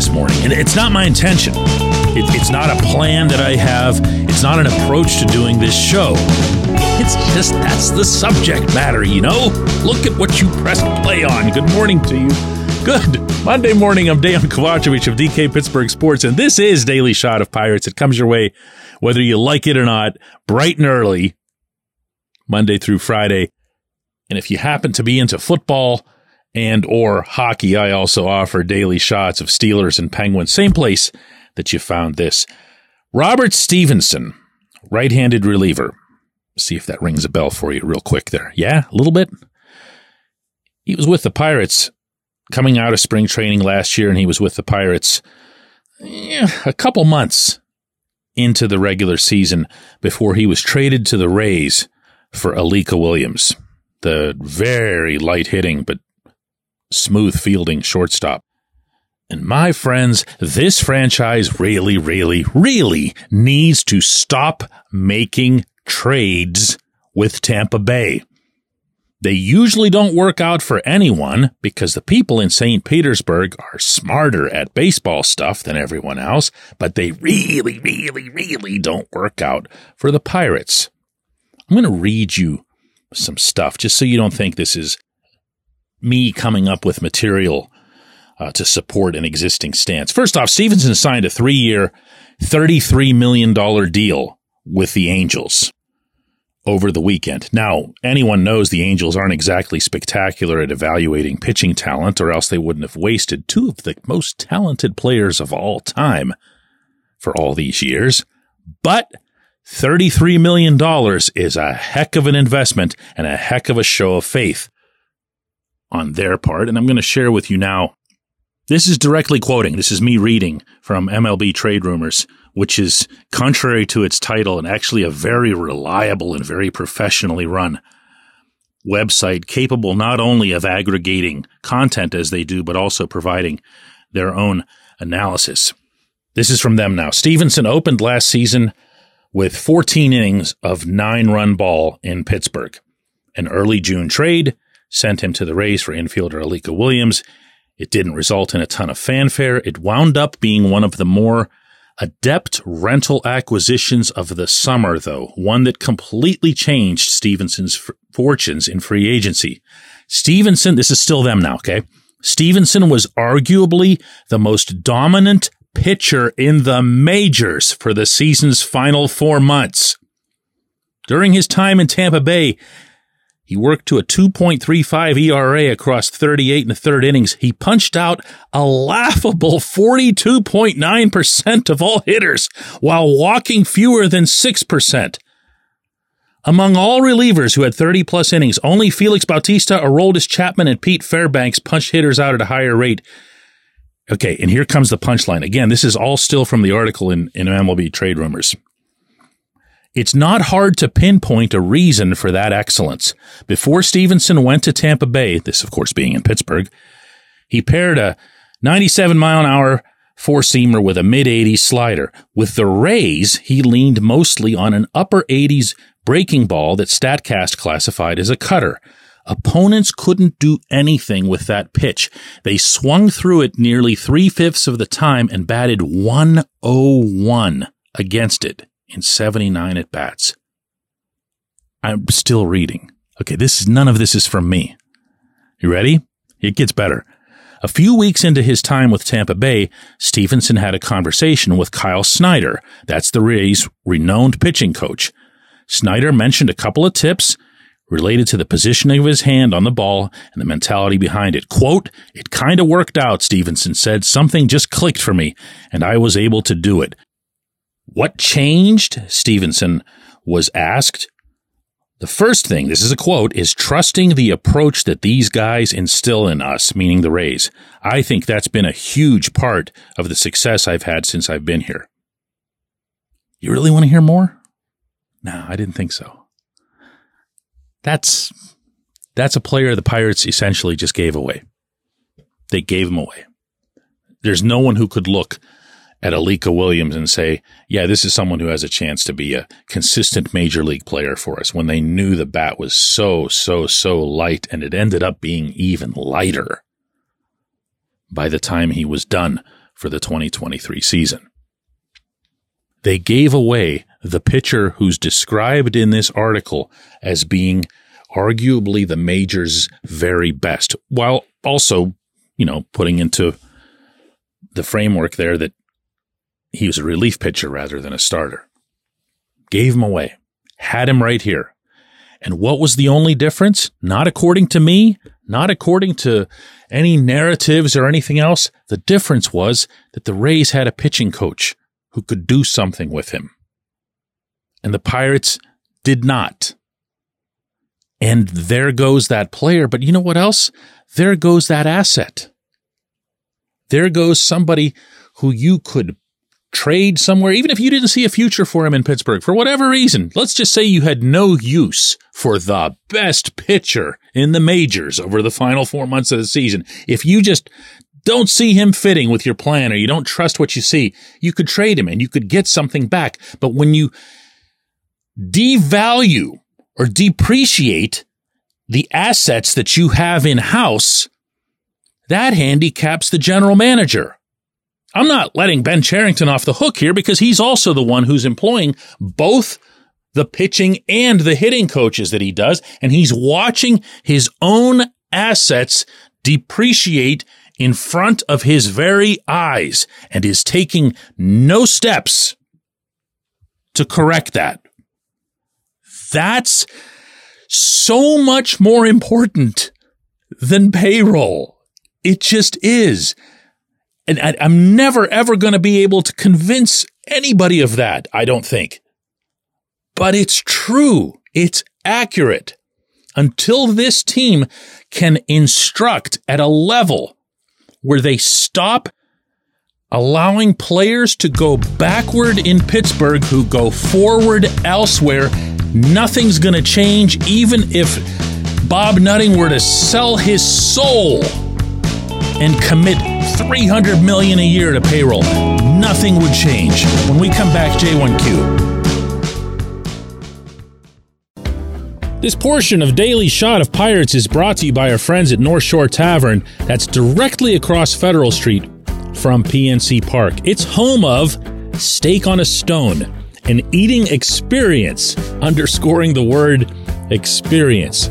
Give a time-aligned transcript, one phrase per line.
[0.00, 0.38] This morning?
[0.44, 1.52] And it's not my intention.
[1.56, 4.00] It, it's not a plan that I have.
[4.02, 6.14] It's not an approach to doing this show.
[6.16, 9.48] It's just that's the subject matter, you know?
[9.84, 11.50] Look at what you pressed play on.
[11.50, 12.30] Good morning to you.
[12.82, 13.20] Good.
[13.44, 17.50] Monday morning, I'm Dejan Kovacevic of DK Pittsburgh Sports, and this is Daily Shot of
[17.50, 17.86] Pirates.
[17.86, 18.54] It comes your way
[19.00, 21.34] whether you like it or not, bright and early,
[22.48, 23.50] Monday through Friday.
[24.30, 26.06] And if you happen to be into football
[26.54, 30.52] and or hockey, I also offer daily shots of Steelers and Penguins.
[30.52, 31.12] Same place
[31.54, 32.46] that you found this.
[33.12, 34.34] Robert Stephenson,
[34.90, 35.94] right-handed reliever.
[36.58, 38.52] See if that rings a bell for you real quick there.
[38.56, 39.30] Yeah, a little bit.
[40.84, 41.90] He was with the Pirates
[42.50, 45.22] coming out of spring training last year, and he was with the Pirates
[46.00, 47.60] yeah, a couple months
[48.34, 49.66] into the regular season
[50.00, 51.88] before he was traded to the Rays
[52.32, 53.54] for Alika Williams,
[54.00, 55.98] the very light hitting but
[56.92, 58.42] smooth fielding shortstop.
[59.30, 66.76] And my friends, this franchise really, really, really needs to stop making trades
[67.14, 68.24] with Tampa Bay.
[69.22, 72.84] They usually don't work out for anyone because the people in St.
[72.84, 79.08] Petersburg are smarter at baseball stuff than everyone else, but they really, really, really don't
[79.12, 80.88] work out for the Pirates.
[81.68, 82.64] I'm going to read you
[83.12, 84.96] some stuff just so you don't think this is
[86.02, 87.70] me coming up with material
[88.38, 90.10] uh, to support an existing stance.
[90.10, 91.92] First off, Stephenson signed a three year,
[92.42, 93.52] $33 million
[93.92, 95.72] deal with the Angels
[96.66, 97.52] over the weekend.
[97.52, 102.58] Now, anyone knows the Angels aren't exactly spectacular at evaluating pitching talent, or else they
[102.58, 106.34] wouldn't have wasted two of the most talented players of all time
[107.18, 108.24] for all these years.
[108.82, 109.10] But
[109.66, 110.78] $33 million
[111.34, 114.68] is a heck of an investment and a heck of a show of faith
[115.90, 116.68] on their part.
[116.68, 117.94] And I'm going to share with you now.
[118.68, 119.76] This is directly quoting.
[119.76, 124.66] This is me reading from MLB Trade Rumors which is contrary to its title and
[124.66, 127.80] actually a very reliable and very professionally run
[128.86, 133.60] website capable not only of aggregating content as they do, but also providing
[134.12, 134.64] their own
[134.98, 135.72] analysis.
[136.34, 137.10] This is from them now.
[137.10, 138.72] Stephenson opened last season
[139.32, 142.78] with 14 innings of nine run ball in Pittsburgh.
[143.36, 144.56] An early June trade
[144.90, 147.22] sent him to the Rays for infielder Alika Williams.
[147.78, 149.62] It didn't result in a ton of fanfare.
[149.64, 151.48] It wound up being one of the more
[151.98, 158.80] adept rental acquisitions of the summer, though, one that completely changed Stephenson's f- fortunes in
[158.80, 159.62] free agency.
[160.08, 161.82] Stephenson, this is still them now, okay?
[162.22, 169.40] Stephenson was arguably the most dominant pitcher in the majors for the season's final four
[169.40, 169.96] months.
[171.06, 172.58] During his time in Tampa Bay,
[173.50, 177.34] he worked to a 2.35 ERA across 38 and a third innings.
[177.40, 185.18] He punched out a laughable 42.9% of all hitters while walking fewer than 6%.
[186.44, 191.02] Among all relievers who had 30 plus innings, only Felix Bautista, Aroldis Chapman, and Pete
[191.02, 193.02] Fairbanks punched hitters out at a higher rate.
[194.12, 195.44] Okay, and here comes the punchline.
[195.44, 198.54] Again, this is all still from the article in, in MLB Trade Rumors.
[199.92, 203.12] It's not hard to pinpoint a reason for that excellence.
[203.48, 206.68] Before Stephenson went to Tampa Bay, this of course being in Pittsburgh,
[207.48, 208.16] he paired a
[208.62, 209.82] 97 mile an hour
[210.16, 212.12] four seamer with a mid 80s slider.
[212.36, 218.20] With the Rays, he leaned mostly on an upper 80s breaking ball that StatCast classified
[218.20, 218.78] as a cutter.
[219.26, 222.10] Opponents couldn't do anything with that pitch.
[222.44, 227.66] They swung through it nearly three fifths of the time and batted 101
[227.96, 230.34] against it in 79 at bats.
[231.82, 232.90] I'm still reading.
[233.20, 234.76] Okay, this is none of this is from me.
[235.60, 236.00] You ready?
[236.40, 237.04] It gets better.
[237.62, 242.02] A few weeks into his time with Tampa Bay, Stephenson had a conversation with Kyle
[242.02, 242.62] Snyder.
[242.86, 245.12] That's the Rays' renowned pitching coach.
[245.68, 247.36] Snyder mentioned a couple of tips
[247.90, 251.48] related to the positioning of his hand on the ball and the mentality behind it.
[251.48, 254.04] Quote, it kind of worked out, Stephenson said.
[254.04, 255.34] Something just clicked for me
[255.70, 256.94] and I was able to do it.
[257.92, 259.02] What changed?
[259.08, 259.82] Stephenson
[260.24, 261.08] was asked.
[261.98, 266.26] The first thing, this is a quote, is trusting the approach that these guys instill
[266.26, 267.50] in us, meaning the Rays.
[267.82, 271.60] I think that's been a huge part of the success I've had since I've been
[271.62, 271.88] here.
[273.38, 274.40] You really want to hear more?
[275.22, 276.26] No, I didn't think so.
[277.82, 278.32] That's
[279.14, 281.42] that's a player the Pirates essentially just gave away.
[282.50, 283.26] They gave him away.
[284.22, 285.38] There's no one who could look
[286.02, 289.34] at Alika Williams and say, yeah, this is someone who has a chance to be
[289.34, 293.66] a consistent major league player for us when they knew the bat was so, so,
[293.66, 296.62] so light and it ended up being even lighter
[298.10, 299.42] by the time he was done
[299.74, 301.30] for the 2023 season.
[302.82, 306.70] They gave away the pitcher who's described in this article
[307.02, 307.66] as being
[308.16, 311.94] arguably the major's very best, while also,
[312.36, 313.36] you know, putting into
[314.54, 315.52] the framework there that
[316.52, 318.48] he was a relief pitcher rather than a starter.
[319.50, 320.14] Gave him away.
[320.58, 321.54] Had him right here.
[322.22, 323.70] And what was the only difference?
[323.80, 326.26] Not according to me, not according to
[326.70, 328.50] any narratives or anything else.
[328.68, 331.56] The difference was that the Rays had a pitching coach
[331.92, 333.30] who could do something with him.
[334.62, 335.38] And the Pirates
[335.82, 336.54] did not.
[338.00, 339.66] And there goes that player.
[339.66, 340.50] But you know what else?
[340.96, 342.30] There goes that asset.
[343.70, 344.74] There goes somebody
[345.16, 345.96] who you could
[346.52, 349.68] trade somewhere, even if you didn't see a future for him in Pittsburgh, for whatever
[349.68, 350.10] reason.
[350.14, 355.22] Let's just say you had no use for the best pitcher in the majors over
[355.22, 356.64] the final four months of the season.
[356.88, 357.48] If you just
[358.04, 361.32] don't see him fitting with your plan or you don't trust what you see, you
[361.32, 363.18] could trade him and you could get something back.
[363.40, 363.90] But when you
[365.18, 366.38] devalue
[366.76, 368.04] or depreciate
[368.68, 371.08] the assets that you have in house,
[372.08, 374.16] that handicaps the general manager.
[374.94, 378.24] I'm not letting Ben Cherington off the hook here because he's also the one who's
[378.24, 379.58] employing both
[380.14, 382.60] the pitching and the hitting coaches that he does.
[382.82, 384.82] And he's watching his own
[385.12, 385.86] assets
[386.22, 387.24] depreciate
[387.58, 392.34] in front of his very eyes and is taking no steps
[393.74, 394.60] to correct that.
[396.12, 396.66] That's
[397.48, 399.70] so much more important
[400.40, 401.58] than payroll.
[402.02, 403.14] It just is.
[404.10, 408.24] And I, am never, ever going to be able to convince anybody of that, I
[408.24, 408.80] don't think.
[409.94, 411.20] But it's true.
[411.32, 412.56] It's accurate.
[413.14, 414.46] Until this team
[414.90, 417.16] can instruct at a level
[417.82, 418.88] where they stop
[419.92, 425.30] allowing players to go backward in Pittsburgh who go forward elsewhere,
[425.72, 431.22] nothing's going to change, even if Bob Nutting were to sell his soul
[432.40, 432.98] and commit
[433.36, 435.22] 300 million a year to payroll.
[435.22, 436.84] Nothing would change.
[437.08, 438.70] When we come back, J1Q.
[442.20, 445.38] This portion of Daily Shot of Pirates is brought to you by our friends at
[445.38, 448.64] North Shore Tavern, that's directly across Federal Street
[449.14, 450.34] from PNC Park.
[450.44, 451.38] It's home of
[451.80, 453.10] Steak on a Stone,
[453.44, 456.70] an eating experience, underscoring the word
[457.10, 458.10] experience.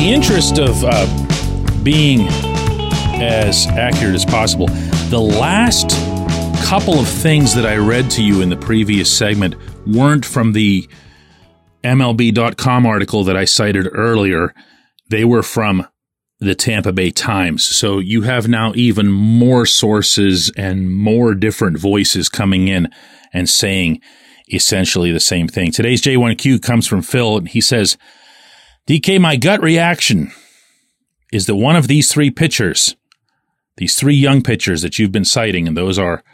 [0.00, 2.20] The interest of uh, being
[3.20, 4.66] as accurate as possible,
[5.10, 5.90] the last
[6.64, 10.88] couple of things that I read to you in the previous segment weren't from the
[11.84, 14.54] MLB.com article that I cited earlier.
[15.10, 15.86] They were from
[16.38, 17.62] the Tampa Bay Times.
[17.62, 22.88] So you have now even more sources and more different voices coming in
[23.34, 24.00] and saying
[24.50, 25.72] essentially the same thing.
[25.72, 27.98] Today's J1Q comes from Phil and he says,
[28.90, 30.32] DK, my gut reaction
[31.32, 32.96] is that one of these three pitchers,
[33.76, 36.24] these three young pitchers that you've been citing, and those are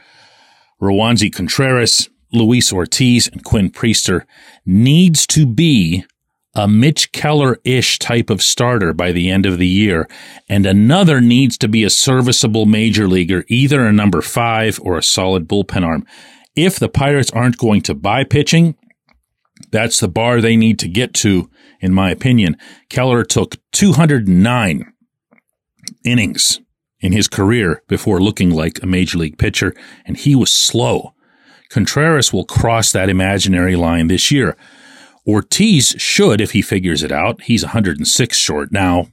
[0.81, 4.25] Roansy Contreras, Luis Ortiz, and Quinn Priester,
[4.65, 6.07] needs to be
[6.55, 10.09] a Mitch Keller ish type of starter by the end of the year,
[10.49, 15.03] and another needs to be a serviceable major leaguer, either a number five or a
[15.03, 16.07] solid bullpen arm.
[16.55, 18.77] If the Pirates aren't going to buy pitching,
[19.71, 22.56] that's the bar they need to get to, in my opinion.
[22.88, 24.92] Keller took 209
[26.04, 26.61] innings
[27.00, 31.14] in his career before looking like a major league pitcher, and he was slow.
[31.68, 34.56] Contreras will cross that imaginary line this year.
[35.26, 37.42] Ortiz should, if he figures it out.
[37.42, 39.09] He's 106 short now.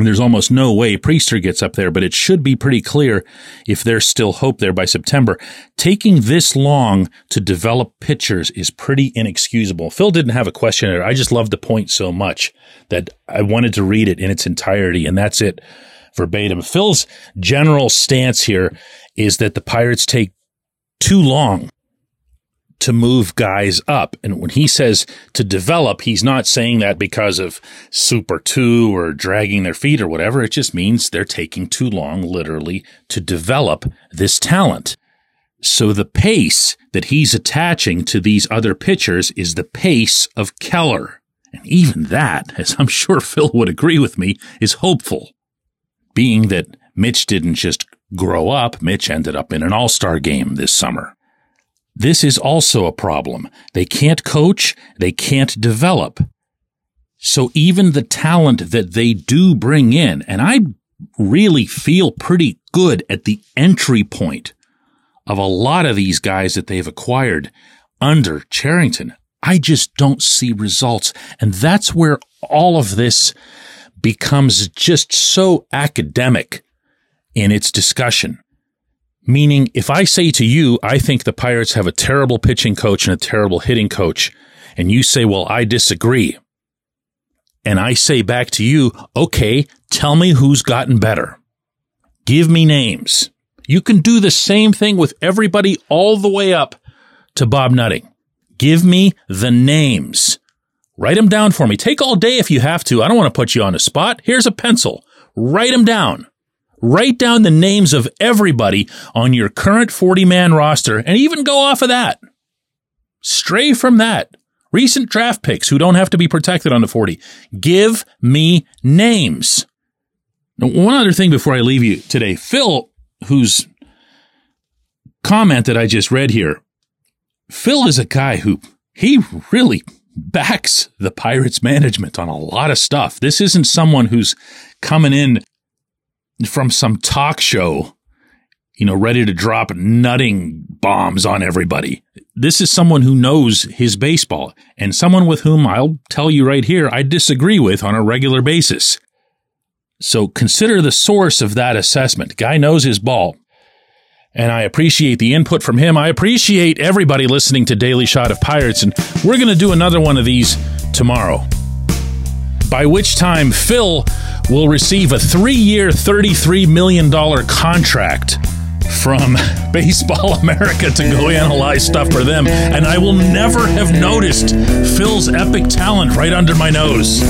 [0.00, 3.22] And there's almost no way Priester gets up there, but it should be pretty clear
[3.68, 5.36] if there's still hope there by September.
[5.76, 9.90] Taking this long to develop pitchers is pretty inexcusable.
[9.90, 11.04] Phil didn't have a question there.
[11.04, 12.50] I just love the point so much
[12.88, 15.60] that I wanted to read it in its entirety, and that's it
[16.16, 16.62] verbatim.
[16.62, 17.06] Phil's
[17.38, 18.74] general stance here
[19.18, 20.32] is that the Pirates take
[20.98, 21.68] too long
[22.80, 24.16] to move guys up.
[24.22, 27.60] And when he says to develop, he's not saying that because of
[27.90, 30.42] super two or dragging their feet or whatever.
[30.42, 34.96] It just means they're taking too long, literally, to develop this talent.
[35.62, 41.20] So the pace that he's attaching to these other pitchers is the pace of Keller.
[41.52, 45.30] And even that, as I'm sure Phil would agree with me, is hopeful.
[46.14, 50.72] Being that Mitch didn't just grow up, Mitch ended up in an all-star game this
[50.72, 51.16] summer.
[52.00, 53.50] This is also a problem.
[53.74, 56.18] They can't coach, they can't develop.
[57.18, 60.60] So even the talent that they do bring in, and I
[61.18, 64.54] really feel pretty good at the entry point
[65.26, 67.50] of a lot of these guys that they've acquired
[68.00, 69.14] under Cherington.
[69.42, 71.12] I just don't see results.
[71.38, 73.34] And that's where all of this
[74.00, 76.64] becomes just so academic
[77.34, 78.38] in its discussion.
[79.26, 83.06] Meaning, if I say to you, I think the Pirates have a terrible pitching coach
[83.06, 84.32] and a terrible hitting coach,
[84.76, 86.38] and you say, well, I disagree.
[87.64, 91.38] And I say back to you, okay, tell me who's gotten better.
[92.24, 93.30] Give me names.
[93.66, 96.74] You can do the same thing with everybody all the way up
[97.34, 98.08] to Bob Nutting.
[98.56, 100.38] Give me the names.
[100.96, 101.76] Write them down for me.
[101.76, 103.02] Take all day if you have to.
[103.02, 104.20] I don't want to put you on the spot.
[104.24, 105.04] Here's a pencil.
[105.34, 106.26] Write them down.
[106.82, 111.58] Write down the names of everybody on your current 40 man roster and even go
[111.58, 112.20] off of that.
[113.22, 114.34] Stray from that.
[114.72, 117.20] Recent draft picks who don't have to be protected on the 40.
[117.58, 119.66] Give me names.
[120.58, 122.36] Now, one other thing before I leave you today.
[122.36, 122.88] Phil,
[123.26, 123.66] whose
[125.24, 126.62] comment that I just read here,
[127.50, 128.60] Phil is a guy who
[128.94, 129.18] he
[129.50, 129.82] really
[130.14, 133.18] backs the Pirates management on a lot of stuff.
[133.18, 134.36] This isn't someone who's
[134.80, 135.40] coming in
[136.46, 137.96] from some talk show,
[138.74, 142.02] you know, ready to drop nutting bombs on everybody.
[142.34, 146.64] This is someone who knows his baseball and someone with whom I'll tell you right
[146.64, 148.98] here, I disagree with on a regular basis.
[150.00, 152.36] So consider the source of that assessment.
[152.36, 153.36] Guy knows his ball.
[154.32, 155.96] And I appreciate the input from him.
[155.96, 158.82] I appreciate everybody listening to Daily Shot of Pirates.
[158.82, 158.94] And
[159.24, 160.56] we're going to do another one of these
[160.92, 161.44] tomorrow.
[162.70, 164.04] By which time, Phil
[164.48, 167.10] will receive a three year, $33 million
[167.48, 168.38] contract
[169.02, 169.36] from
[169.72, 172.46] Baseball America to go analyze stuff for them.
[172.46, 174.54] And I will never have noticed
[174.96, 177.20] Phil's epic talent right under my nose.